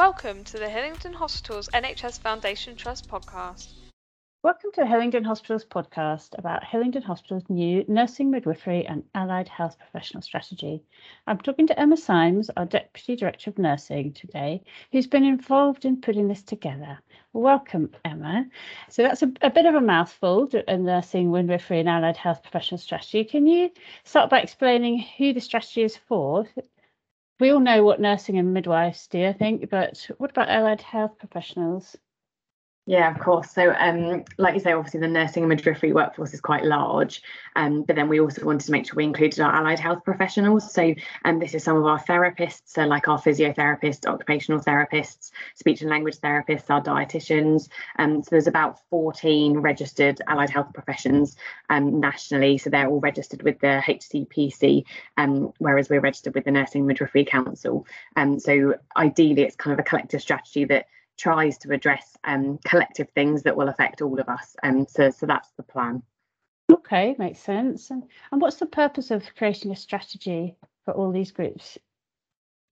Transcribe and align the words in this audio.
Welcome 0.00 0.44
to 0.44 0.58
the 0.58 0.70
Hillingdon 0.70 1.12
Hospitals 1.12 1.68
NHS 1.74 2.20
Foundation 2.20 2.74
Trust 2.74 3.06
podcast. 3.06 3.74
Welcome 4.42 4.70
to 4.72 4.86
Hillingdon 4.86 5.24
Hospitals 5.24 5.66
podcast 5.66 6.38
about 6.38 6.64
Hillingdon 6.64 7.02
Hospital's 7.02 7.50
new 7.50 7.84
nursing, 7.86 8.30
midwifery, 8.30 8.86
and 8.86 9.04
allied 9.14 9.48
health 9.48 9.76
professional 9.78 10.22
strategy. 10.22 10.82
I'm 11.26 11.36
talking 11.36 11.66
to 11.66 11.78
Emma 11.78 11.98
Symes, 11.98 12.48
our 12.56 12.64
Deputy 12.64 13.14
Director 13.14 13.50
of 13.50 13.58
Nursing, 13.58 14.14
today, 14.14 14.62
who's 14.90 15.06
been 15.06 15.22
involved 15.22 15.84
in 15.84 16.00
putting 16.00 16.28
this 16.28 16.42
together. 16.42 16.98
Welcome, 17.34 17.90
Emma. 18.02 18.46
So 18.88 19.02
that's 19.02 19.22
a, 19.22 19.30
a 19.42 19.50
bit 19.50 19.66
of 19.66 19.74
a 19.74 19.82
mouthful, 19.82 20.48
a 20.66 20.78
nursing, 20.78 21.30
midwifery, 21.30 21.80
and 21.80 21.90
allied 21.90 22.16
health 22.16 22.42
professional 22.42 22.78
strategy. 22.78 23.22
Can 23.24 23.46
you 23.46 23.70
start 24.04 24.30
by 24.30 24.40
explaining 24.40 25.04
who 25.18 25.34
the 25.34 25.40
strategy 25.40 25.82
is 25.82 25.98
for? 25.98 26.46
We 27.40 27.50
all 27.50 27.58
know 27.58 27.82
what 27.82 28.00
nursing 28.00 28.38
and 28.38 28.54
midwives 28.54 29.08
do, 29.08 29.26
I 29.26 29.32
think, 29.32 29.68
but 29.68 30.08
what 30.18 30.30
about 30.30 30.48
allied 30.48 30.80
health 30.82 31.18
professionals? 31.18 31.96
Yeah, 32.86 33.12
of 33.12 33.20
course. 33.20 33.50
So, 33.52 33.72
um, 33.78 34.24
like 34.38 34.54
you 34.54 34.60
say, 34.60 34.72
obviously 34.72 35.00
the 35.00 35.06
nursing 35.06 35.44
and 35.44 35.50
midwifery 35.50 35.92
workforce 35.92 36.34
is 36.34 36.40
quite 36.40 36.64
large, 36.64 37.22
um, 37.54 37.82
but 37.82 37.94
then 37.94 38.08
we 38.08 38.20
also 38.20 38.44
wanted 38.44 38.64
to 38.64 38.72
make 38.72 38.86
sure 38.86 38.96
we 38.96 39.04
included 39.04 39.38
our 39.38 39.54
allied 39.54 39.78
health 39.78 40.02
professionals. 40.02 40.72
So, 40.72 40.94
um, 41.24 41.38
this 41.38 41.54
is 41.54 41.62
some 41.62 41.76
of 41.76 41.84
our 41.84 42.02
therapists, 42.02 42.62
so 42.64 42.84
like 42.86 43.06
our 43.06 43.20
physiotherapists, 43.20 44.06
occupational 44.06 44.60
therapists, 44.60 45.30
speech 45.54 45.82
and 45.82 45.90
language 45.90 46.16
therapists, 46.18 46.70
our 46.70 46.82
dietitians. 46.82 47.68
Um, 47.98 48.22
so 48.22 48.28
there's 48.30 48.48
about 48.48 48.80
14 48.88 49.58
registered 49.58 50.20
allied 50.26 50.50
health 50.50 50.72
professions 50.72 51.36
um, 51.68 52.00
nationally. 52.00 52.58
So 52.58 52.70
they're 52.70 52.88
all 52.88 53.00
registered 53.00 53.42
with 53.42 53.60
the 53.60 53.82
HCPC, 53.86 54.84
um, 55.18 55.52
whereas 55.58 55.90
we're 55.90 56.00
registered 56.00 56.34
with 56.34 56.44
the 56.44 56.50
Nursing 56.50 56.80
and 56.80 56.88
Midwifery 56.88 57.24
Council. 57.26 57.86
Um, 58.16 58.40
so 58.40 58.74
ideally, 58.96 59.42
it's 59.42 59.54
kind 59.56 59.74
of 59.74 59.78
a 59.78 59.88
collective 59.88 60.22
strategy 60.22 60.64
that 60.64 60.86
tries 61.20 61.58
to 61.58 61.72
address 61.72 62.16
um, 62.24 62.58
collective 62.64 63.08
things 63.10 63.42
that 63.42 63.56
will 63.56 63.68
affect 63.68 64.00
all 64.00 64.18
of 64.18 64.28
us. 64.28 64.56
And 64.62 64.80
um, 64.80 64.86
so, 64.88 65.10
so 65.10 65.26
that's 65.26 65.50
the 65.56 65.62
plan. 65.62 66.02
Okay, 66.72 67.14
makes 67.18 67.40
sense. 67.40 67.90
And, 67.90 68.04
and 68.32 68.40
what's 68.40 68.56
the 68.56 68.66
purpose 68.66 69.10
of 69.10 69.22
creating 69.36 69.70
a 69.70 69.76
strategy 69.76 70.56
for 70.84 70.94
all 70.94 71.12
these 71.12 71.32
groups? 71.32 71.78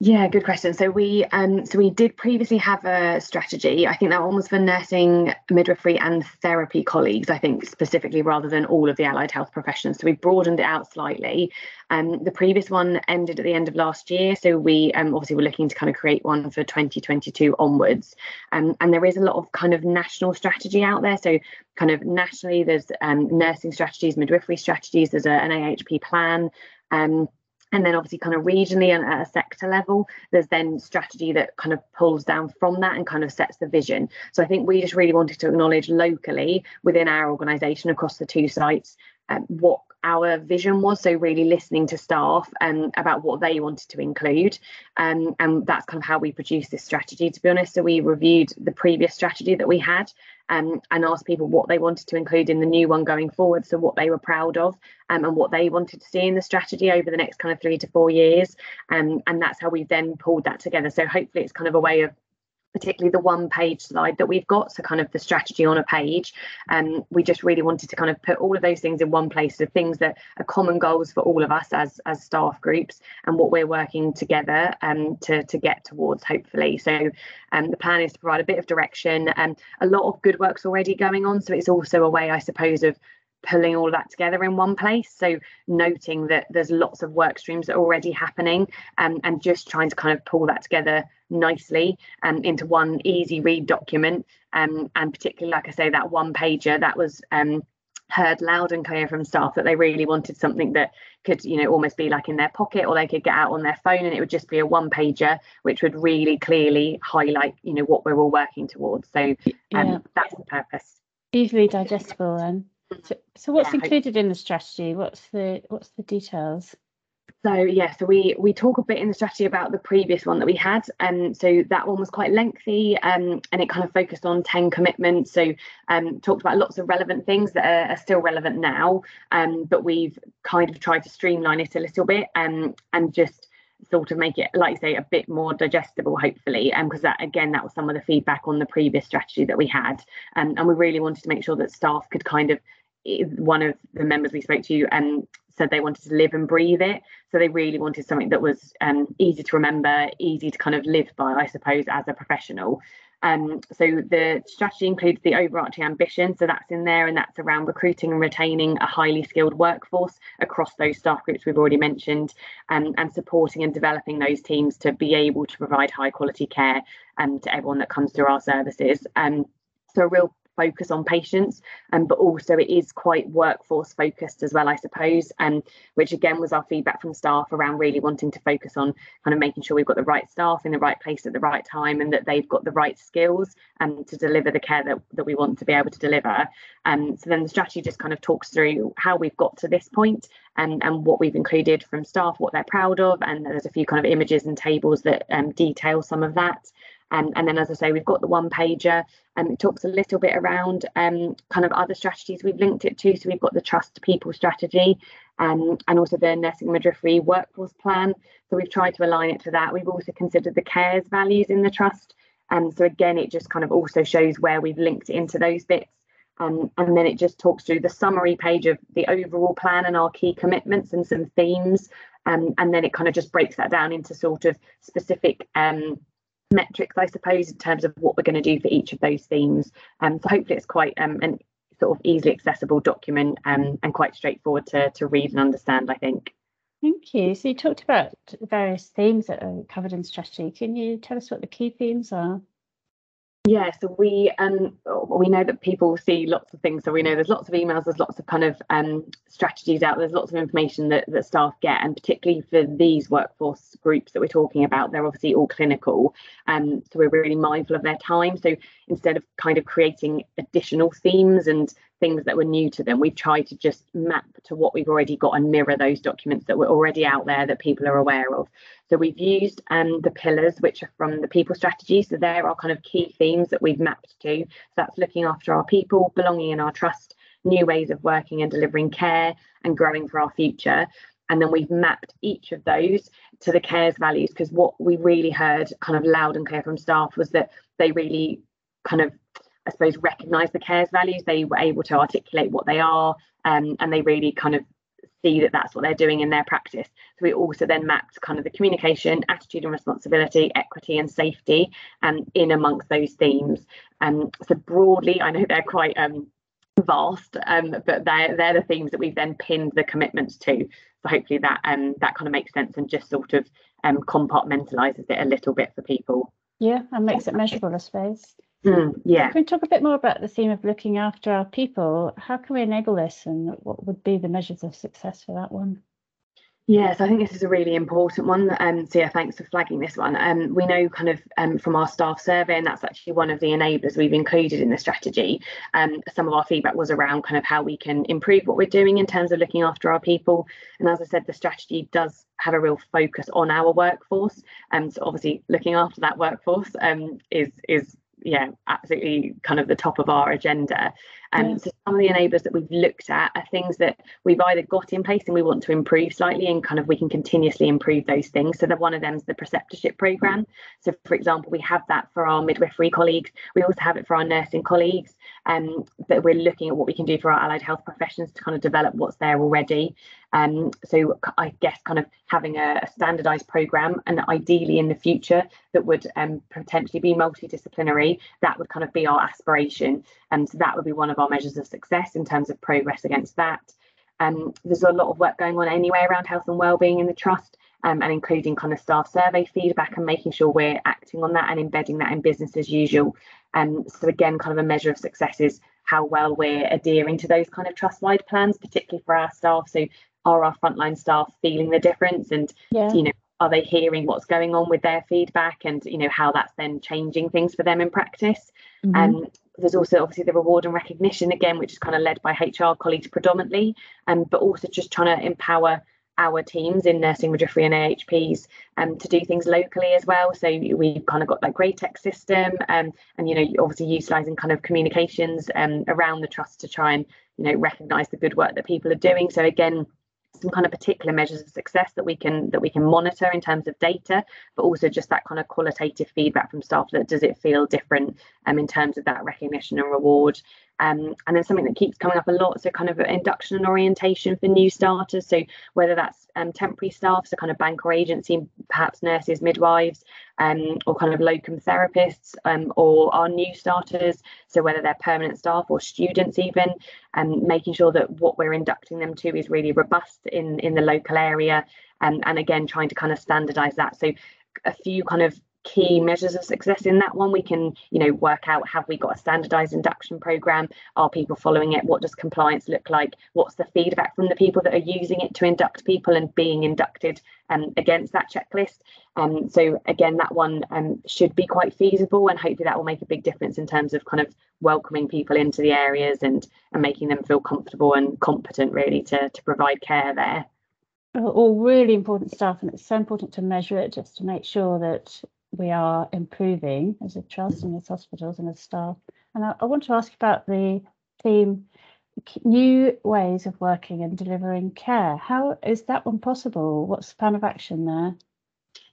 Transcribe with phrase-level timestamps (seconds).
[0.00, 0.74] Yeah, good question.
[0.74, 3.84] So we um so we did previously have a strategy.
[3.84, 7.30] I think that one was for nursing, midwifery, and therapy colleagues.
[7.30, 9.98] I think specifically rather than all of the allied health professions.
[9.98, 11.52] So we broadened it out slightly.
[11.90, 14.36] Um, the previous one ended at the end of last year.
[14.36, 18.14] So we um obviously were looking to kind of create one for 2022 onwards.
[18.52, 21.18] Um, and there is a lot of kind of national strategy out there.
[21.18, 21.40] So
[21.74, 25.10] kind of nationally, there's um, nursing strategies, midwifery strategies.
[25.10, 26.50] There's a, an AHP plan.
[26.92, 27.28] Um,
[27.72, 31.56] and then obviously kind of regionally and at a sector level there's then strategy that
[31.56, 34.08] kind of pulls down from that and kind of sets the vision.
[34.32, 38.26] So i think we just really wanted to acknowledge locally within our organization across the
[38.26, 38.96] two sites
[39.28, 41.00] um, what our vision was.
[41.00, 44.58] So really listening to staff and um, about what they wanted to include.
[44.96, 47.74] Um, and that's kind of how we produced this strategy to be honest.
[47.74, 50.12] So we reviewed the previous strategy that we had
[50.48, 53.66] um, and asked people what they wanted to include in the new one going forward,
[53.66, 54.76] so what they were proud of
[55.10, 57.60] um, and what they wanted to see in the strategy over the next kind of
[57.60, 58.56] three to four years.
[58.88, 60.90] Um, and that's how we've then pulled that together.
[60.90, 62.12] So hopefully it's kind of a way of
[62.72, 65.84] particularly the one page slide that we've got so kind of the strategy on a
[65.84, 66.34] page
[66.68, 69.10] and um, we just really wanted to kind of put all of those things in
[69.10, 72.60] one place the things that are common goals for all of us as as staff
[72.60, 77.10] groups and what we're working together um, to to get towards hopefully so
[77.52, 80.38] um, the plan is to provide a bit of direction and a lot of good
[80.38, 82.98] work's already going on so it's also a way i suppose of
[83.42, 85.14] pulling all that together in one place.
[85.16, 88.68] So noting that there's lots of work streams that are already happening
[88.98, 93.40] um, and just trying to kind of pull that together nicely um, into one easy
[93.40, 94.26] read document.
[94.52, 97.62] Um, and particularly, like I say, that one pager that was um,
[98.10, 100.92] heard loud and clear from staff that they really wanted something that
[101.24, 103.62] could you know almost be like in their pocket or they could get out on
[103.62, 107.54] their phone and it would just be a one pager which would really clearly highlight
[107.62, 109.36] you know what we're all working towards so um,
[109.74, 109.98] yeah.
[110.14, 111.02] that's the purpose
[111.34, 112.64] easily digestible then
[113.04, 114.94] so, so what's yeah, included in the strategy?
[114.94, 116.74] What's the what's the details?
[117.44, 120.40] So yeah, so we we talk a bit in the strategy about the previous one
[120.40, 123.92] that we had, and so that one was quite lengthy, um, and it kind of
[123.92, 125.30] focused on ten commitments.
[125.30, 125.54] So
[125.86, 129.84] um, talked about lots of relevant things that are, are still relevant now, um, but
[129.84, 133.46] we've kind of tried to streamline it a little bit, um, and just
[133.88, 136.72] sort of make it, like you say, a bit more digestible, hopefully.
[136.72, 139.44] And um, because that, again, that was some of the feedback on the previous strategy
[139.44, 140.02] that we had.
[140.34, 142.58] Um, and we really wanted to make sure that staff could kind of,
[143.36, 145.28] one of the members we spoke to um,
[145.58, 147.02] said they wanted to live and breathe it.
[147.30, 150.86] So they really wanted something that was um, easy to remember, easy to kind of
[150.86, 152.80] live by, I suppose, as a professional.
[153.22, 157.66] Um, so the strategy includes the overarching ambition, so that's in there, and that's around
[157.66, 162.32] recruiting and retaining a highly skilled workforce across those staff groups we've already mentioned,
[162.68, 166.80] um, and supporting and developing those teams to be able to provide high quality care
[167.18, 169.04] um, to everyone that comes through our services.
[169.16, 169.46] Um,
[169.94, 174.52] so a real focus on patients, um, but also it is quite workforce focused as
[174.52, 175.62] well, I suppose, and um,
[175.94, 178.92] which again was our feedback from staff around really wanting to focus on
[179.24, 181.40] kind of making sure we've got the right staff in the right place at the
[181.50, 184.98] right time and that they've got the right skills um, to deliver the care that,
[185.14, 186.48] that we want to be able to deliver.
[186.84, 189.88] Um, so then the strategy just kind of talks through how we've got to this
[189.88, 193.70] point and, and what we've included from staff, what they're proud of, and there's a
[193.70, 196.70] few kind of images and tables that um, detail some of that.
[197.10, 199.04] Um, and then, as I say, we've got the one pager
[199.36, 202.98] and it talks a little bit around um, kind of other strategies we've linked it
[202.98, 203.16] to.
[203.16, 204.98] So we've got the trust people strategy
[205.38, 208.14] um, and also the nursing midwifery workforce plan.
[208.50, 209.72] So we've tried to align it to that.
[209.72, 212.14] We've also considered the cares values in the trust.
[212.50, 215.90] And so again, it just kind of also shows where we've linked into those bits.
[216.40, 219.96] Um, and then it just talks through the summary page of the overall plan and
[219.96, 221.88] our key commitments and some themes.
[222.26, 225.98] Um, and then it kind of just breaks that down into sort of specific um,
[226.52, 229.26] metrics, I suppose, in terms of what we're going to do for each of those
[229.26, 229.70] themes.
[230.00, 231.38] Um, so hopefully it's quite um, an
[231.78, 235.94] sort of easily accessible document um, and quite straightforward to, to read and understand, I
[235.94, 236.34] think.
[236.80, 237.34] Thank you.
[237.34, 240.50] So you talked about various themes that are covered in strategy.
[240.50, 242.40] Can you tell us what the key themes are?
[243.48, 244.76] Yeah, so we um
[245.08, 246.84] we know that people see lots of things.
[246.84, 249.96] So we know there's lots of emails, there's lots of kind of um strategies out.
[249.96, 254.20] There's lots of information that, that staff get, and particularly for these workforce groups that
[254.20, 256.14] we're talking about, they're obviously all clinical.
[256.46, 258.36] Um, so we're really mindful of their time.
[258.36, 258.54] So
[258.88, 263.00] instead of kind of creating additional themes and things that were new to them.
[263.00, 266.58] We've tried to just map to what we've already got and mirror those documents that
[266.58, 268.48] were already out there that people are aware of.
[268.88, 272.02] So we've used um, the pillars, which are from the people strategy.
[272.02, 274.44] So there are kind of key themes that we've mapped to.
[274.44, 277.14] So that's looking after our people, belonging in our trust,
[277.44, 280.86] new ways of working and delivering care, and growing for our future.
[281.28, 285.30] And then we've mapped each of those to the cares values because what we really
[285.30, 288.40] heard kind of loud and clear from staff was that they really
[288.84, 289.12] kind of
[289.66, 291.22] I suppose, recognise the cares values.
[291.26, 293.14] They were able to articulate what they are,
[293.44, 294.62] um, and they really kind of
[295.22, 296.86] see that that's what they're doing in their practice.
[296.86, 301.70] So we also then mapped kind of the communication, attitude and responsibility, equity and safety,
[302.02, 303.66] and um, in amongst those themes.
[304.00, 306.28] Um, so broadly, I know they're quite um,
[306.86, 310.68] vast, um, but they're they're the themes that we've then pinned the commitments to.
[311.02, 313.48] So hopefully that um, that kind of makes sense and just sort of
[313.84, 316.32] um, compartmentalizes it a little bit for people.
[316.60, 318.24] Yeah, and makes it measurable, I suppose.
[318.64, 319.30] Mm, yeah.
[319.30, 322.12] Can we talk a bit more about the theme of looking after our people?
[322.16, 325.52] How can we enable this and what would be the measures of success for that
[325.52, 325.82] one?
[326.70, 328.54] Yes, I think this is a really important one.
[328.60, 330.14] Um, so yeah, thanks for flagging this one.
[330.16, 333.40] Um, we know kind of um, from our staff survey, and that's actually one of
[333.40, 335.40] the enablers we've included in the strategy.
[335.72, 338.66] Um, some of our feedback was around kind of how we can improve what we're
[338.66, 340.46] doing in terms of looking after our people.
[340.78, 344.42] And as I said, the strategy does have a real focus on our workforce.
[344.70, 349.68] And um, so obviously looking after that workforce um, is is yeah, absolutely kind of
[349.68, 350.92] the top of our agenda.
[351.32, 354.40] And um, so some of the enablers that we've looked at are things that we've
[354.42, 357.08] either got in place and we want to improve slightly, and kind of we can
[357.08, 358.58] continuously improve those things.
[358.58, 360.46] So the one of them is the preceptorship program.
[360.80, 363.30] So for example, we have that for our midwifery colleagues.
[363.54, 365.16] We also have it for our nursing colleagues.
[365.46, 368.42] Um, but we're looking at what we can do for our allied health professions to
[368.42, 369.94] kind of develop what's there already.
[370.34, 374.94] Um, so I guess kind of having a, a standardized program and ideally in the
[374.94, 380.04] future that would um, potentially be multidisciplinary, that would kind of be our aspiration.
[380.30, 383.04] And so that would be one of our measures of success in terms of progress
[383.04, 383.60] against that.
[384.20, 387.14] Um, there's a lot of work going on anyway around health and wellbeing in the
[387.14, 387.56] trust.
[387.84, 391.48] Um, and including kind of staff survey feedback and making sure we're acting on that
[391.48, 393.14] and embedding that in business as usual.
[393.54, 397.28] Um, so again, kind of a measure of success is how well we're adhering to
[397.28, 399.68] those kind of trust-wide plans, particularly for our staff.
[399.68, 399.86] So
[400.24, 402.92] are our frontline staff feeling the difference and yeah.
[402.92, 406.32] you know are they hearing what's going on with their feedback and you know how
[406.32, 408.50] that's then changing things for them in practice
[408.84, 408.96] mm-hmm.
[408.96, 409.26] and um,
[409.58, 412.74] there's also obviously the reward and recognition again which is kind of led by hr
[412.78, 413.74] colleagues predominantly
[414.06, 415.82] and um, but also just trying to empower
[416.18, 420.34] our teams in nursing midwifery and AHPs um, to do things locally as well.
[420.34, 424.52] So we've kind of got that Greatix system um, and, you know, obviously utilising kind
[424.52, 427.06] of communications um, around the trust to try and,
[427.36, 429.30] you know, recognise the good work that people are doing.
[429.30, 429.86] So again,
[430.40, 433.40] some kind of particular measures of success that we can that we can monitor in
[433.40, 434.24] terms of data
[434.56, 438.16] but also just that kind of qualitative feedback from staff that does it feel different
[438.46, 440.40] um, in terms of that recognition and reward
[440.80, 442.60] um, and then something that keeps coming up a lot.
[442.60, 445.26] So kind of induction and orientation for new starters.
[445.26, 445.42] So
[445.74, 450.04] whether that's um, temporary staff so kind of bank or agency perhaps nurses midwives
[450.38, 454.22] um, or kind of locum therapists um, or our new starters.
[454.46, 456.68] So whether they're permanent staff or students even
[457.14, 460.74] and um, making sure that what we're inducting them to is really robust in in
[460.74, 461.64] the local area.
[462.00, 463.98] Um, and again trying to kind of standardize that.
[463.98, 464.12] So
[464.64, 467.30] a few kind of key measures of success in that one.
[467.30, 470.68] We can you know work out have we got a standardized induction program?
[470.96, 471.84] Are people following it?
[471.84, 473.14] What does compliance look like?
[473.34, 476.64] What's the feedback from the people that are using it to induct people and being
[476.64, 477.20] inducted
[477.50, 478.78] um, against that checklist?
[479.16, 483.02] Um, so again that one um, should be quite feasible and hopefully that will make
[483.02, 486.80] a big difference in terms of kind of welcoming people into the areas and and
[486.80, 490.46] making them feel comfortable and competent really to to provide care there.
[491.14, 494.78] All really important stuff and it's so important to measure it just to make sure
[494.78, 495.20] that
[495.52, 498.96] we are improving as a trust and as hospitals and as staff.
[499.34, 500.82] And I, I want to ask about the
[501.22, 501.66] theme
[502.44, 505.16] new ways of working and delivering care.
[505.16, 506.86] How is that one possible?
[506.86, 508.16] What's the plan of action there?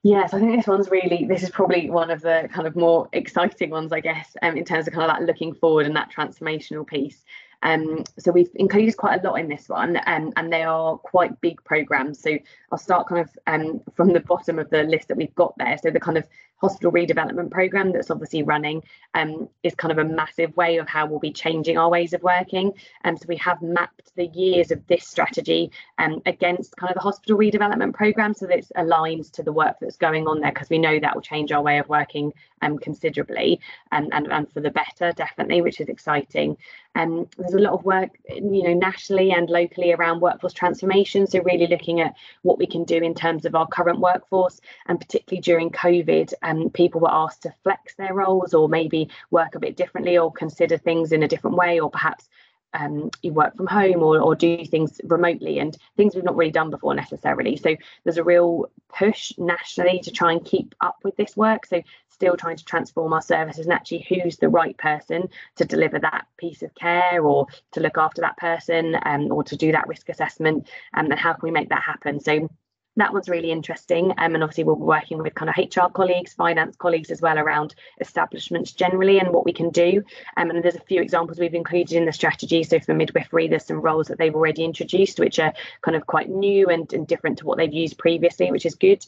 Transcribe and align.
Yes, 0.03 0.33
I 0.33 0.39
think 0.39 0.55
this 0.55 0.67
one's 0.67 0.91
really, 0.91 1.25
this 1.25 1.41
is 1.41 1.49
probably 1.49 1.89
one 1.89 2.11
of 2.11 2.21
the 2.21 2.47
kind 2.53 2.67
of 2.67 2.75
more 2.75 3.09
exciting 3.11 3.71
ones, 3.71 3.91
I 3.91 4.01
guess, 4.01 4.35
um, 4.43 4.55
in 4.55 4.63
terms 4.63 4.87
of 4.87 4.93
kind 4.93 5.09
of 5.09 5.17
that 5.17 5.25
looking 5.25 5.55
forward 5.55 5.87
and 5.87 5.95
that 5.95 6.11
transformational 6.15 6.85
piece. 6.85 7.23
Um, 7.65 8.03
so 8.19 8.31
we've 8.31 8.51
included 8.55 8.95
quite 8.95 9.19
a 9.19 9.27
lot 9.27 9.39
in 9.39 9.49
this 9.49 9.67
one, 9.67 9.97
um, 10.05 10.31
and 10.37 10.53
they 10.53 10.63
are 10.63 10.97
quite 10.97 11.41
big 11.41 11.61
programs. 11.63 12.21
So 12.21 12.37
I'll 12.71 12.77
start 12.77 13.07
kind 13.07 13.21
of 13.21 13.37
um, 13.47 13.81
from 13.95 14.13
the 14.13 14.19
bottom 14.19 14.59
of 14.59 14.69
the 14.69 14.83
list 14.83 15.07
that 15.07 15.17
we've 15.17 15.33
got 15.33 15.57
there. 15.57 15.75
So 15.81 15.89
the 15.89 15.99
kind 15.99 16.17
of 16.17 16.27
hospital 16.67 16.91
redevelopment 16.91 17.51
program 17.51 17.91
that's 17.91 18.09
obviously 18.09 18.41
running 18.43 18.81
um, 19.13 19.47
is 19.63 19.75
kind 19.75 19.91
of 19.91 19.97
a 19.97 20.03
massive 20.03 20.55
way 20.57 20.77
of 20.77 20.87
how 20.87 21.05
we'll 21.05 21.19
be 21.19 21.31
changing 21.31 21.77
our 21.77 21.89
ways 21.89 22.13
of 22.13 22.23
working. 22.23 22.73
And 23.03 23.15
um, 23.15 23.17
so 23.17 23.25
we 23.27 23.37
have 23.37 23.61
mapped 23.61 24.11
the 24.15 24.27
years 24.27 24.71
of 24.71 24.85
this 24.87 25.07
strategy 25.07 25.71
um, 25.99 26.21
against 26.25 26.75
kind 26.77 26.89
of 26.89 26.95
the 26.95 27.01
hospital 27.01 27.37
redevelopment 27.37 27.93
program 27.93 28.33
so 28.33 28.47
that 28.47 28.59
it 28.59 28.71
aligns 28.75 29.31
to 29.33 29.43
the 29.43 29.53
work 29.53 29.75
that's 29.79 29.97
going 29.97 30.27
on 30.27 30.41
there 30.41 30.51
because 30.51 30.69
we 30.69 30.79
know 30.79 30.99
that 30.99 31.13
will 31.13 31.21
change 31.21 31.51
our 31.51 31.61
way 31.61 31.77
of 31.77 31.87
working 31.87 32.33
um, 32.61 32.79
considerably 32.79 33.59
and, 33.91 34.11
and, 34.13 34.31
and 34.31 34.51
for 34.51 34.61
the 34.61 34.71
better, 34.71 35.11
definitely, 35.11 35.61
which 35.61 35.79
is 35.79 35.87
exciting. 35.87 36.57
Um, 36.95 37.27
there's 37.37 37.53
a 37.53 37.59
lot 37.59 37.73
of 37.73 37.83
work, 37.83 38.17
you 38.29 38.63
know, 38.63 38.73
nationally 38.73 39.31
and 39.31 39.49
locally 39.49 39.91
around 39.91 40.21
workforce 40.21 40.53
transformation. 40.53 41.27
So 41.27 41.41
really 41.41 41.67
looking 41.67 41.99
at 41.99 42.15
what 42.41 42.57
we 42.57 42.65
can 42.65 42.85
do 42.85 42.97
in 42.97 43.13
terms 43.13 43.45
of 43.45 43.53
our 43.53 43.67
current 43.67 43.99
workforce, 43.99 44.61
and 44.87 44.99
particularly 44.99 45.41
during 45.41 45.69
COVID, 45.71 46.33
people 46.73 47.01
were 47.01 47.13
asked 47.13 47.43
to 47.43 47.53
flex 47.63 47.95
their 47.95 48.13
roles 48.13 48.53
or 48.53 48.67
maybe 48.67 49.09
work 49.31 49.55
a 49.55 49.59
bit 49.59 49.75
differently 49.75 50.17
or 50.17 50.31
consider 50.31 50.77
things 50.77 51.11
in 51.11 51.23
a 51.23 51.27
different 51.27 51.57
way, 51.57 51.79
or 51.79 51.89
perhaps 51.89 52.27
um, 52.75 53.09
you 53.21 53.31
work 53.31 53.55
from 53.55 53.67
home 53.67 54.03
or, 54.03 54.19
or 54.19 54.35
do 54.35 54.65
things 54.65 54.99
remotely 55.05 55.59
and 55.59 55.77
things 55.95 56.13
we've 56.13 56.23
not 56.23 56.35
really 56.35 56.51
done 56.51 56.69
before 56.69 56.93
necessarily. 56.93 57.55
So 57.55 57.75
there's 58.03 58.17
a 58.17 58.23
real 58.23 58.65
push 58.89 59.31
nationally 59.37 59.99
to 60.03 60.11
try 60.11 60.31
and 60.33 60.43
keep 60.43 60.75
up 60.81 60.97
with 61.03 61.15
this 61.15 61.37
work. 61.37 61.65
So 61.65 61.81
still 62.09 62.37
trying 62.37 62.57
to 62.57 62.65
transform 62.65 63.13
our 63.13 63.21
services 63.21 63.65
and 63.65 63.73
actually 63.73 64.05
who's 64.09 64.37
the 64.37 64.49
right 64.49 64.77
person 64.77 65.29
to 65.57 65.65
deliver 65.65 65.99
that 65.99 66.25
piece 66.37 66.63
of 66.63 66.73
care 66.75 67.23
or 67.23 67.47
to 67.73 67.79
look 67.81 67.97
after 67.97 68.21
that 68.21 68.37
person 68.37 68.97
um, 69.05 69.31
or 69.31 69.43
to 69.43 69.55
do 69.55 69.71
that 69.71 69.87
risk 69.87 70.09
assessment 70.09 70.67
um, 70.93 71.11
and 71.11 71.19
how 71.19 71.33
can 71.33 71.41
we 71.43 71.51
make 71.51 71.69
that 71.69 71.83
happen 71.83 72.19
so 72.19 72.49
that 72.97 73.13
was 73.13 73.29
really 73.29 73.51
interesting. 73.51 74.11
Um, 74.17 74.35
and 74.35 74.43
obviously, 74.43 74.63
we'll 74.63 74.75
be 74.75 74.83
working 74.83 75.17
with 75.17 75.35
kind 75.35 75.49
of 75.49 75.55
HR 75.57 75.89
colleagues, 75.91 76.33
finance 76.33 76.75
colleagues 76.75 77.11
as 77.11 77.21
well 77.21 77.37
around 77.37 77.75
establishments 77.99 78.71
generally 78.71 79.19
and 79.19 79.31
what 79.31 79.45
we 79.45 79.53
can 79.53 79.69
do. 79.69 80.03
Um, 80.37 80.49
and 80.49 80.63
there's 80.63 80.75
a 80.75 80.81
few 80.81 81.01
examples 81.01 81.39
we've 81.39 81.53
included 81.53 81.95
in 81.95 82.05
the 82.05 82.13
strategy. 82.13 82.63
So 82.63 82.79
for 82.79 82.93
midwifery, 82.93 83.47
there's 83.47 83.65
some 83.65 83.81
roles 83.81 84.07
that 84.07 84.17
they've 84.17 84.35
already 84.35 84.63
introduced, 84.63 85.19
which 85.19 85.39
are 85.39 85.53
kind 85.81 85.97
of 85.97 86.05
quite 86.05 86.29
new 86.29 86.67
and, 86.67 86.91
and 86.93 87.07
different 87.07 87.39
to 87.39 87.45
what 87.45 87.57
they've 87.57 87.73
used 87.73 87.97
previously, 87.97 88.51
which 88.51 88.65
is 88.65 88.75
good. 88.75 89.05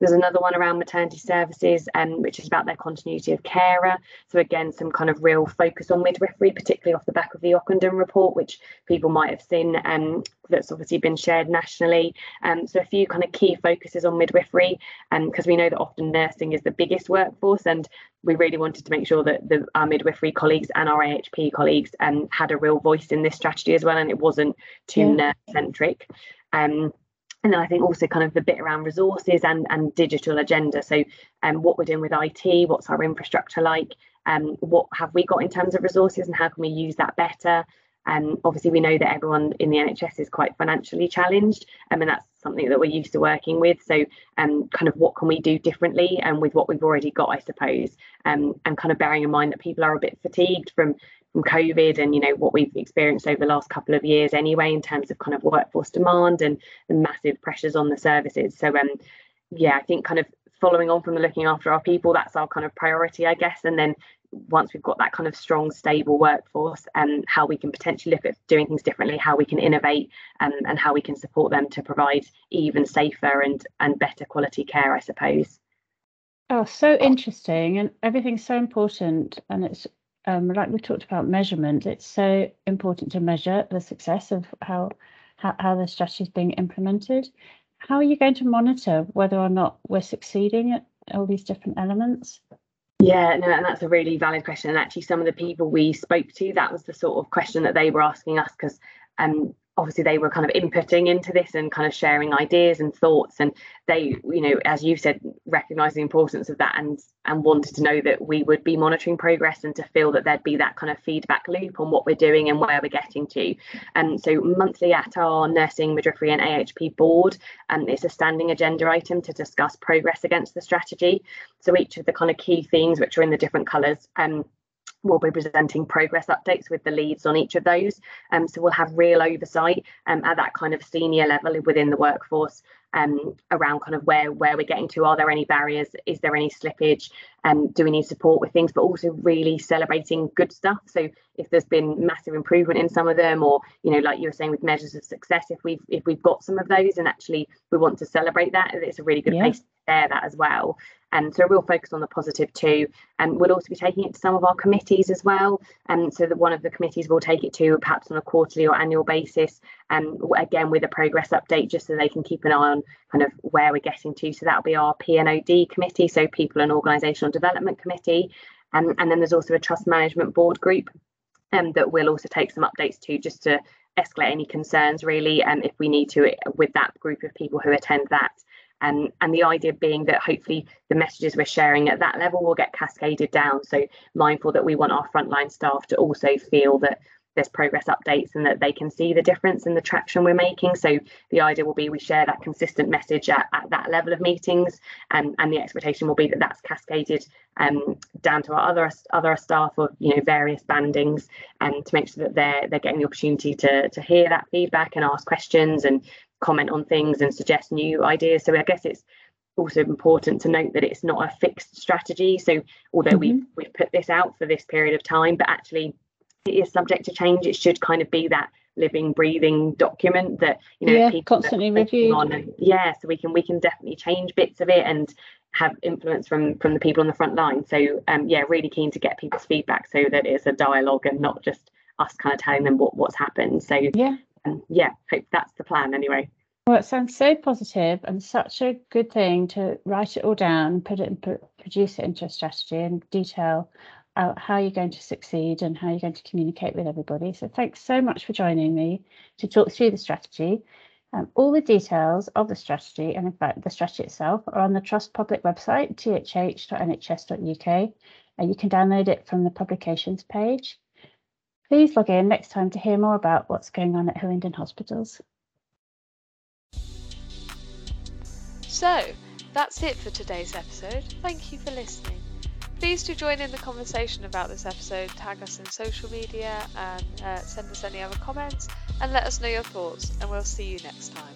There's 0.00 0.12
another 0.12 0.40
one 0.40 0.56
around 0.56 0.78
maternity 0.78 1.18
services, 1.18 1.88
um, 1.94 2.22
which 2.22 2.38
is 2.38 2.46
about 2.46 2.66
their 2.66 2.76
continuity 2.76 3.32
of 3.32 3.42
carer. 3.42 3.96
So 4.28 4.38
again, 4.38 4.72
some 4.72 4.90
kind 4.90 5.10
of 5.10 5.22
real 5.22 5.46
focus 5.46 5.90
on 5.90 6.02
midwifery, 6.02 6.52
particularly 6.52 6.94
off 6.94 7.04
the 7.04 7.12
back 7.12 7.34
of 7.34 7.42
the 7.42 7.52
Ockenden 7.52 7.92
report, 7.92 8.34
which 8.34 8.58
people 8.86 9.10
might 9.10 9.30
have 9.30 9.42
seen. 9.42 9.76
Um, 9.84 10.24
that's 10.48 10.72
obviously 10.72 10.98
been 10.98 11.16
shared 11.16 11.48
nationally. 11.48 12.14
Um, 12.42 12.66
so 12.66 12.80
a 12.80 12.84
few 12.84 13.06
kind 13.06 13.22
of 13.22 13.32
key 13.32 13.56
focuses 13.62 14.04
on 14.04 14.18
midwifery, 14.18 14.78
because 15.10 15.46
um, 15.46 15.50
we 15.50 15.56
know 15.56 15.68
that 15.68 15.78
often 15.78 16.10
nursing 16.10 16.52
is 16.52 16.62
the 16.62 16.70
biggest 16.70 17.08
workforce, 17.08 17.66
and 17.66 17.86
we 18.22 18.34
really 18.36 18.56
wanted 18.56 18.84
to 18.86 18.90
make 18.90 19.06
sure 19.06 19.22
that 19.24 19.48
the, 19.48 19.66
our 19.74 19.86
midwifery 19.86 20.32
colleagues 20.32 20.70
and 20.74 20.88
our 20.88 21.04
AHP 21.04 21.52
colleagues 21.52 21.94
um, 22.00 22.26
had 22.30 22.50
a 22.50 22.56
real 22.56 22.80
voice 22.80 23.08
in 23.08 23.22
this 23.22 23.36
strategy 23.36 23.74
as 23.74 23.84
well, 23.84 23.98
and 23.98 24.10
it 24.10 24.18
wasn't 24.18 24.56
too 24.86 25.00
yeah. 25.00 25.12
nurse 25.12 25.34
centric. 25.52 26.08
Um, 26.52 26.92
and 27.42 27.52
then 27.52 27.60
I 27.60 27.66
think 27.66 27.82
also 27.82 28.06
kind 28.06 28.24
of 28.24 28.34
the 28.34 28.42
bit 28.42 28.60
around 28.60 28.84
resources 28.84 29.42
and, 29.44 29.66
and 29.70 29.94
digital 29.94 30.38
agenda. 30.38 30.82
So 30.82 31.04
um, 31.42 31.62
what 31.62 31.78
we're 31.78 31.84
doing 31.84 32.00
with 32.00 32.12
IT, 32.12 32.68
what's 32.68 32.90
our 32.90 33.02
infrastructure 33.02 33.62
like, 33.62 33.94
um, 34.26 34.56
what 34.60 34.86
have 34.94 35.14
we 35.14 35.24
got 35.24 35.42
in 35.42 35.48
terms 35.48 35.74
of 35.74 35.82
resources 35.82 36.26
and 36.26 36.36
how 36.36 36.48
can 36.48 36.60
we 36.60 36.68
use 36.68 36.96
that 36.96 37.16
better? 37.16 37.64
Um, 38.06 38.38
obviously, 38.44 38.70
we 38.70 38.80
know 38.80 38.96
that 38.96 39.14
everyone 39.14 39.52
in 39.60 39.70
the 39.70 39.76
NHS 39.76 40.18
is 40.18 40.28
quite 40.28 40.56
financially 40.56 41.06
challenged, 41.06 41.66
um, 41.90 42.00
and 42.00 42.10
that's 42.10 42.24
something 42.42 42.68
that 42.70 42.80
we're 42.80 42.90
used 42.90 43.12
to 43.12 43.20
working 43.20 43.60
with. 43.60 43.78
So, 43.82 44.04
um, 44.38 44.68
kind 44.68 44.88
of 44.88 44.96
what 44.96 45.16
can 45.16 45.28
we 45.28 45.38
do 45.40 45.58
differently 45.58 46.18
and 46.22 46.36
um, 46.36 46.40
with 46.40 46.54
what 46.54 46.68
we've 46.68 46.82
already 46.82 47.10
got, 47.10 47.28
I 47.28 47.38
suppose, 47.40 47.96
um, 48.24 48.54
and 48.64 48.76
kind 48.76 48.90
of 48.90 48.98
bearing 48.98 49.22
in 49.22 49.30
mind 49.30 49.52
that 49.52 49.60
people 49.60 49.84
are 49.84 49.94
a 49.94 50.00
bit 50.00 50.18
fatigued 50.22 50.72
from 50.74 50.94
from 51.32 51.42
COVID 51.42 51.98
and 51.98 52.14
you 52.14 52.20
know 52.20 52.34
what 52.36 52.52
we've 52.52 52.74
experienced 52.76 53.26
over 53.26 53.38
the 53.38 53.46
last 53.46 53.68
couple 53.70 53.94
of 53.94 54.04
years 54.04 54.34
anyway 54.34 54.72
in 54.72 54.82
terms 54.82 55.10
of 55.10 55.18
kind 55.18 55.34
of 55.34 55.42
workforce 55.42 55.90
demand 55.90 56.42
and 56.42 56.58
the 56.88 56.94
massive 56.94 57.40
pressures 57.40 57.76
on 57.76 57.88
the 57.88 57.96
services. 57.96 58.56
So 58.56 58.68
um 58.68 58.90
yeah, 59.50 59.76
I 59.76 59.82
think 59.82 60.04
kind 60.04 60.20
of 60.20 60.26
following 60.60 60.90
on 60.90 61.02
from 61.02 61.14
the 61.14 61.20
looking 61.20 61.46
after 61.46 61.72
our 61.72 61.80
people, 61.80 62.12
that's 62.12 62.36
our 62.36 62.46
kind 62.46 62.66
of 62.66 62.74
priority, 62.74 63.26
I 63.26 63.34
guess. 63.34 63.60
And 63.64 63.78
then 63.78 63.94
once 64.32 64.72
we've 64.72 64.82
got 64.82 64.98
that 64.98 65.12
kind 65.12 65.26
of 65.26 65.34
strong, 65.34 65.70
stable 65.70 66.18
workforce 66.18 66.86
and 66.94 67.24
how 67.26 67.46
we 67.46 67.56
can 67.56 67.72
potentially 67.72 68.14
look 68.14 68.24
at 68.24 68.36
doing 68.46 68.66
things 68.66 68.82
differently, 68.82 69.16
how 69.16 69.36
we 69.36 69.44
can 69.44 69.58
innovate 69.58 70.10
and, 70.38 70.52
and 70.66 70.78
how 70.78 70.92
we 70.92 71.00
can 71.00 71.16
support 71.16 71.50
them 71.50 71.68
to 71.70 71.82
provide 71.82 72.24
even 72.50 72.86
safer 72.86 73.40
and 73.40 73.66
and 73.80 73.98
better 73.98 74.24
quality 74.24 74.64
care, 74.64 74.94
I 74.94 75.00
suppose. 75.00 75.58
Oh, 76.48 76.64
so 76.64 76.94
interesting, 76.94 77.78
and 77.78 77.90
everything's 78.02 78.44
so 78.44 78.56
important, 78.56 79.38
and 79.48 79.64
it's 79.64 79.86
um, 80.26 80.48
like 80.48 80.68
we 80.68 80.78
talked 80.78 81.04
about 81.04 81.26
measurement, 81.26 81.86
it's 81.86 82.06
so 82.06 82.50
important 82.66 83.12
to 83.12 83.20
measure 83.20 83.66
the 83.70 83.80
success 83.80 84.32
of 84.32 84.46
how, 84.62 84.90
how, 85.36 85.54
how 85.58 85.76
the 85.76 85.86
strategy 85.86 86.24
is 86.24 86.28
being 86.28 86.52
implemented. 86.52 87.28
How 87.78 87.96
are 87.96 88.02
you 88.02 88.16
going 88.16 88.34
to 88.34 88.44
monitor 88.44 89.06
whether 89.12 89.38
or 89.38 89.48
not 89.48 89.78
we're 89.88 90.02
succeeding 90.02 90.72
at 90.72 90.84
all 91.12 91.26
these 91.26 91.44
different 91.44 91.78
elements? 91.78 92.40
Yeah, 93.02 93.36
no, 93.36 93.50
and 93.50 93.64
that's 93.64 93.82
a 93.82 93.88
really 93.88 94.18
valid 94.18 94.44
question. 94.44 94.70
And 94.70 94.78
actually, 94.78 95.02
some 95.02 95.20
of 95.20 95.26
the 95.26 95.32
people 95.32 95.70
we 95.70 95.94
spoke 95.94 96.30
to, 96.34 96.52
that 96.54 96.70
was 96.70 96.82
the 96.82 96.92
sort 96.92 97.24
of 97.24 97.30
question 97.30 97.62
that 97.62 97.72
they 97.72 97.90
were 97.90 98.02
asking 98.02 98.38
us 98.38 98.52
because 98.52 98.78
um, 99.18 99.54
obviously 99.80 100.04
they 100.04 100.18
were 100.18 100.30
kind 100.30 100.44
of 100.44 100.52
inputting 100.52 101.08
into 101.08 101.32
this 101.32 101.54
and 101.54 101.72
kind 101.72 101.86
of 101.86 101.94
sharing 101.94 102.34
ideas 102.34 102.80
and 102.80 102.94
thoughts 102.94 103.36
and 103.40 103.52
they 103.86 104.14
you 104.24 104.40
know 104.40 104.60
as 104.64 104.84
you 104.84 104.96
said 104.96 105.18
recognize 105.46 105.94
the 105.94 106.02
importance 106.02 106.50
of 106.50 106.58
that 106.58 106.74
and 106.76 107.00
and 107.24 107.44
wanted 107.44 107.74
to 107.74 107.82
know 107.82 108.00
that 108.00 108.26
we 108.26 108.42
would 108.42 108.64
be 108.64 108.76
monitoring 108.76 109.16
progress 109.16 109.64
and 109.64 109.76
to 109.76 109.82
feel 109.94 110.10
that 110.12 110.24
there'd 110.24 110.42
be 110.42 110.56
that 110.56 110.76
kind 110.76 110.90
of 110.90 110.98
feedback 111.00 111.46
loop 111.48 111.78
on 111.78 111.90
what 111.90 112.06
we're 112.06 112.14
doing 112.14 112.48
and 112.48 112.58
where 112.58 112.80
we're 112.82 112.88
getting 112.88 113.26
to. 113.26 113.54
And 113.94 114.20
so 114.20 114.40
monthly 114.40 114.92
at 114.92 115.16
our 115.16 115.46
nursing 115.46 115.94
midwifery 115.94 116.30
and 116.32 116.40
ahp 116.40 116.96
board 116.96 117.36
and 117.68 117.82
um, 117.82 117.88
it's 117.88 118.04
a 118.04 118.08
standing 118.08 118.50
agenda 118.50 118.88
item 118.88 119.20
to 119.22 119.32
discuss 119.32 119.76
progress 119.76 120.24
against 120.24 120.54
the 120.54 120.62
strategy. 120.62 121.22
So 121.60 121.76
each 121.76 121.98
of 121.98 122.06
the 122.06 122.12
kind 122.12 122.30
of 122.30 122.38
key 122.38 122.62
themes 122.62 123.00
which 123.00 123.18
are 123.18 123.22
in 123.22 123.30
the 123.30 123.36
different 123.36 123.66
colors 123.66 124.08
um, 124.16 124.44
we'll 125.02 125.18
be 125.18 125.30
presenting 125.30 125.86
progress 125.86 126.26
updates 126.26 126.70
with 126.70 126.84
the 126.84 126.90
leads 126.90 127.26
on 127.26 127.36
each 127.36 127.54
of 127.54 127.64
those. 127.64 128.00
Um, 128.32 128.48
so 128.48 128.60
we'll 128.60 128.72
have 128.72 128.96
real 128.96 129.22
oversight 129.22 129.84
um, 130.06 130.24
at 130.24 130.36
that 130.36 130.54
kind 130.54 130.74
of 130.74 130.82
senior 130.82 131.26
level 131.26 131.60
within 131.64 131.90
the 131.90 131.96
workforce 131.96 132.62
um, 132.92 133.36
around 133.50 133.80
kind 133.80 133.94
of 133.94 134.04
where 134.04 134.32
where 134.32 134.56
we're 134.56 134.64
getting 134.64 134.88
to. 134.88 135.04
Are 135.04 135.16
there 135.16 135.30
any 135.30 135.44
barriers? 135.44 135.88
Is 136.06 136.20
there 136.20 136.34
any 136.34 136.50
slippage? 136.50 137.10
Um, 137.44 137.68
do 137.68 137.84
we 137.84 137.90
need 137.90 138.04
support 138.04 138.40
with 138.40 138.52
things? 138.52 138.72
But 138.72 138.82
also 138.82 139.10
really 139.10 139.58
celebrating 139.58 140.30
good 140.34 140.52
stuff. 140.52 140.78
So 140.86 141.08
if 141.36 141.48
there's 141.50 141.64
been 141.64 142.06
massive 142.06 142.34
improvement 142.34 142.80
in 142.80 142.88
some 142.88 143.08
of 143.08 143.16
them, 143.16 143.42
or 143.42 143.60
you 143.82 143.92
know, 143.92 143.98
like 143.98 144.18
you 144.18 144.28
were 144.28 144.32
saying 144.32 144.50
with 144.50 144.62
measures 144.62 144.94
of 144.94 145.04
success, 145.04 145.46
if 145.50 145.58
we've 145.62 145.80
if 145.88 146.04
we've 146.04 146.22
got 146.22 146.42
some 146.42 146.58
of 146.58 146.68
those, 146.68 146.96
and 146.96 147.06
actually 147.06 147.48
we 147.70 147.78
want 147.78 147.98
to 147.98 148.06
celebrate 148.06 148.52
that, 148.52 148.72
it's 148.74 148.98
a 148.98 149.04
really 149.04 149.22
good 149.22 149.34
yeah. 149.34 149.42
place 149.42 149.60
to 149.60 149.66
share 149.88 150.08
that 150.08 150.24
as 150.24 150.36
well. 150.36 150.76
And 151.12 151.34
so 151.34 151.44
a 151.44 151.48
real 151.48 151.62
focus 151.62 151.92
on 151.92 152.00
the 152.00 152.06
positive 152.06 152.52
too. 152.52 152.86
And 153.18 153.38
we'll 153.38 153.52
also 153.52 153.68
be 153.68 153.74
taking 153.74 154.04
it 154.04 154.14
to 154.14 154.20
some 154.20 154.34
of 154.34 154.44
our 154.44 154.54
committees 154.54 155.10
as 155.10 155.24
well. 155.24 155.60
And 155.86 156.12
so 156.12 156.26
that 156.26 156.38
one 156.38 156.52
of 156.52 156.62
the 156.62 156.70
committees 156.70 157.08
will 157.08 157.20
take 157.20 157.44
it 157.44 157.52
to 157.54 157.78
perhaps 157.78 158.10
on 158.10 158.16
a 158.16 158.22
quarterly 158.22 158.66
or 158.66 158.76
annual 158.76 159.04
basis. 159.04 159.60
And 159.88 160.20
again 160.38 160.70
with 160.70 160.84
a 160.84 160.88
progress 160.88 161.30
update 161.30 161.68
just 161.68 161.86
so 161.86 161.96
they 161.96 162.08
can 162.08 162.22
keep 162.22 162.44
an 162.44 162.52
eye 162.52 162.70
on 162.72 162.82
kind 163.10 163.24
of 163.24 163.32
where 163.42 163.72
we're 163.72 163.80
getting 163.80 164.14
to. 164.14 164.32
So 164.32 164.46
that'll 164.46 164.62
be 164.62 164.76
our 164.76 164.94
PNOD 164.96 165.68
committee, 165.70 166.08
so 166.08 166.26
People 166.28 166.62
and 166.62 166.70
Organisational 166.72 167.32
Development 167.32 167.78
Committee. 167.78 168.30
Um, 168.72 168.94
and 168.98 169.10
then 169.10 169.18
there's 169.18 169.32
also 169.32 169.54
a 169.54 169.58
trust 169.58 169.86
management 169.86 170.34
board 170.34 170.60
group 170.60 170.90
um, 171.52 171.72
that 171.72 171.90
we'll 171.90 172.08
also 172.08 172.28
take 172.30 172.52
some 172.52 172.64
updates 172.64 173.00
to 173.00 173.18
just 173.18 173.42
to 173.44 173.58
escalate 173.98 174.30
any 174.30 174.46
concerns 174.46 175.02
really 175.02 175.42
and 175.42 175.60
um, 175.60 175.64
if 175.64 175.72
we 175.78 175.88
need 175.88 176.08
to 176.08 176.32
with 176.54 176.72
that 176.74 176.98
group 177.00 177.22
of 177.24 177.34
people 177.34 177.58
who 177.58 177.72
attend 177.72 178.06
that 178.10 178.32
um, 178.80 179.08
and 179.20 179.34
the 179.34 179.44
idea 179.44 179.72
being 179.72 180.04
that 180.04 180.22
hopefully 180.22 180.66
the 180.88 180.94
messages 180.94 181.36
we're 181.36 181.44
sharing 181.44 181.88
at 181.88 182.00
that 182.00 182.18
level 182.18 182.42
will 182.42 182.54
get 182.54 182.72
cascaded 182.72 183.30
down. 183.30 183.64
So 183.64 183.86
mindful 184.14 184.52
that 184.52 184.64
we 184.64 184.76
want 184.76 184.92
our 184.92 185.08
frontline 185.14 185.50
staff 185.50 185.86
to 185.88 185.96
also 185.96 186.36
feel 186.36 186.78
that 186.80 187.00
there's 187.34 187.48
progress 187.48 187.84
updates 187.86 188.34
and 188.34 188.44
that 188.44 188.60
they 188.60 188.72
can 188.72 188.90
see 188.90 189.12
the 189.12 189.22
difference 189.22 189.66
in 189.66 189.74
the 189.74 189.80
traction 189.80 190.24
we're 190.24 190.34
making. 190.34 190.74
So 190.74 190.98
the 191.30 191.40
idea 191.40 191.64
will 191.64 191.74
be 191.74 191.88
we 191.88 191.98
share 191.98 192.26
that 192.26 192.42
consistent 192.42 192.88
message 192.88 193.28
at, 193.28 193.46
at 193.52 193.70
that 193.70 193.90
level 193.90 194.12
of 194.12 194.20
meetings 194.20 194.80
and 195.10 195.34
and 195.38 195.52
the 195.52 195.58
expectation 195.58 196.08
will 196.08 196.14
be 196.14 196.28
that 196.28 196.38
that's 196.38 196.60
cascaded 196.60 197.24
um, 197.56 197.96
down 198.20 198.42
to 198.42 198.52
our 198.52 198.68
other 198.68 198.90
other 199.12 199.36
staff 199.36 199.78
of 199.78 199.90
you 199.98 200.14
know 200.14 200.22
various 200.24 200.62
bandings 200.64 201.28
and 201.60 201.86
to 201.86 201.94
make 201.94 202.08
sure 202.08 202.24
that 202.24 202.34
they're 202.34 202.68
they're 202.68 202.80
getting 202.80 203.00
the 203.00 203.06
opportunity 203.06 203.54
to 203.54 203.88
to 203.90 204.02
hear 204.02 204.28
that 204.28 204.48
feedback 204.50 204.96
and 204.96 205.04
ask 205.04 205.24
questions 205.24 205.84
and 205.84 206.04
comment 206.40 206.70
on 206.70 206.84
things 206.84 207.20
and 207.20 207.34
suggest 207.34 207.72
new 207.72 208.04
ideas. 208.04 208.44
So 208.44 208.56
I 208.56 208.62
guess 208.62 208.84
it's 208.84 209.04
also 209.56 209.80
important 209.80 210.40
to 210.42 210.48
note 210.48 210.72
that 210.72 210.84
it's 210.84 211.04
not 211.04 211.24
a 211.24 211.36
fixed 211.36 211.76
strategy. 211.76 212.38
So 212.38 212.62
although 212.92 213.10
mm-hmm. 213.10 213.18
we've 213.18 213.46
we've 213.56 213.74
put 213.74 213.90
this 213.92 214.10
out 214.10 214.36
for 214.38 214.46
this 214.46 214.64
period 214.64 214.94
of 214.94 215.02
time, 215.02 215.36
but 215.36 215.48
actually 215.48 215.94
it 216.46 216.52
is 216.52 216.72
subject 216.72 217.04
to 217.04 217.12
change. 217.12 217.46
It 217.46 217.56
should 217.56 217.80
kind 217.80 218.02
of 218.02 218.10
be 218.10 218.28
that 218.28 218.50
living, 218.76 219.12
breathing 219.12 219.74
document 219.74 220.40
that 220.40 220.60
you 220.80 220.86
know 220.86 221.08
yeah, 221.08 221.20
constantly 221.24 221.70
reviewed. 221.70 222.14
On 222.14 222.32
and, 222.32 222.52
yeah, 222.58 222.92
so 222.92 223.08
we 223.08 223.16
can 223.16 223.32
we 223.32 223.42
can 223.42 223.60
definitely 223.60 223.96
change 223.96 224.34
bits 224.34 224.60
of 224.60 224.68
it 224.68 224.84
and 224.86 225.12
have 225.52 225.76
influence 225.82 226.28
from 226.28 226.56
from 226.58 226.74
the 226.74 226.80
people 226.80 227.00
on 227.02 227.06
the 227.06 227.14
front 227.14 227.34
line. 227.34 227.64
So 227.66 228.02
um, 228.08 228.28
yeah, 228.28 228.42
really 228.48 228.70
keen 228.70 228.90
to 228.92 228.98
get 228.98 229.18
people's 229.18 229.44
feedback 229.44 229.88
so 229.88 230.04
that 230.10 230.26
it's 230.26 230.46
a 230.46 230.52
dialogue 230.52 231.06
and 231.06 231.20
not 231.20 231.42
just 231.42 231.70
us 231.98 232.14
kind 232.14 232.32
of 232.32 232.40
telling 232.40 232.64
them 232.64 232.78
what, 232.78 232.96
what's 232.96 233.16
happened. 233.16 233.62
So 233.62 233.78
yeah, 233.94 234.16
um, 234.44 234.62
yeah, 234.68 234.90
hope 235.10 235.24
that's 235.32 235.52
the 235.54 235.64
plan 235.64 235.94
anyway. 235.94 236.30
Well, 236.66 236.78
it 236.78 236.84
sounds 236.84 237.16
so 237.16 237.34
positive 237.34 238.00
and 238.04 238.22
such 238.22 238.62
a 238.62 238.78
good 238.90 239.10
thing 239.12 239.48
to 239.48 239.78
write 239.84 240.16
it 240.16 240.24
all 240.24 240.34
down, 240.34 240.82
put 240.82 241.00
it 241.00 241.08
and 241.08 241.20
put, 241.20 241.40
produce 241.58 241.98
it 241.98 242.04
into 242.04 242.26
a 242.26 242.30
strategy 242.30 242.76
and 242.76 243.08
detail 243.10 243.70
uh, 244.16 244.34
how 244.36 244.58
you're 244.58 244.70
going 244.70 244.90
to 244.90 245.02
succeed 245.02 245.62
and 245.62 245.76
how 245.76 245.88
you're 245.90 246.00
going 246.00 246.12
to 246.12 246.22
communicate 246.22 246.74
with 246.74 246.86
everybody. 246.86 247.32
So 247.32 247.48
thanks 247.48 247.80
so 247.80 248.00
much 248.00 248.24
for 248.24 248.32
joining 248.32 248.74
me 248.74 249.02
to 249.38 249.48
talk 249.48 249.72
through 249.72 249.92
the 249.92 249.96
strategy. 249.96 250.62
Um, 251.12 251.28
all 251.34 251.50
the 251.52 251.60
details 251.60 252.28
of 252.28 252.48
the 252.48 252.54
strategy 252.54 253.14
and 253.14 253.26
in 253.26 253.32
fact 253.32 253.62
the 253.62 253.70
strategy 253.70 254.04
itself 254.04 254.42
are 254.46 254.60
on 254.60 254.72
the 254.72 254.80
Trust 254.80 255.12
Public 255.12 255.42
website, 255.42 255.96
thh.nhs.uk, 255.96 257.92
and 258.38 258.48
you 258.48 258.54
can 258.54 258.70
download 258.70 259.08
it 259.08 259.26
from 259.26 259.44
the 259.44 259.50
publications 259.50 260.22
page. 260.22 260.78
Please 261.70 261.94
log 261.94 262.10
in 262.10 262.26
next 262.26 262.48
time 262.48 262.68
to 262.70 262.80
hear 262.80 262.98
more 262.98 263.14
about 263.14 263.48
what's 263.48 263.70
going 263.70 263.94
on 263.94 264.08
at 264.08 264.16
Hillingdon 264.16 264.52
Hospitals. 264.52 265.20
So, 268.62 269.04
that's 269.52 269.80
it 269.84 269.94
for 269.94 270.10
today's 270.10 270.56
episode. 270.56 271.04
Thank 271.22 271.52
you 271.52 271.60
for 271.60 271.70
listening. 271.70 272.18
Please 272.80 273.04
do 273.04 273.14
join 273.14 273.40
in 273.40 273.52
the 273.52 273.58
conversation 273.58 274.24
about 274.24 274.48
this 274.48 274.66
episode, 274.66 275.10
tag 275.10 275.44
us 275.44 275.60
in 275.60 275.66
social 275.66 276.10
media, 276.10 276.66
and 276.76 277.22
uh, 277.24 277.36
send 277.36 277.70
us 277.70 277.84
any 277.84 278.02
other 278.02 278.16
comments, 278.16 278.66
and 279.00 279.12
let 279.12 279.24
us 279.24 279.40
know 279.40 279.48
your 279.48 279.62
thoughts, 279.62 280.10
and 280.20 280.28
we'll 280.28 280.42
see 280.42 280.72
you 280.72 280.78
next 280.82 281.14
time. 281.14 281.34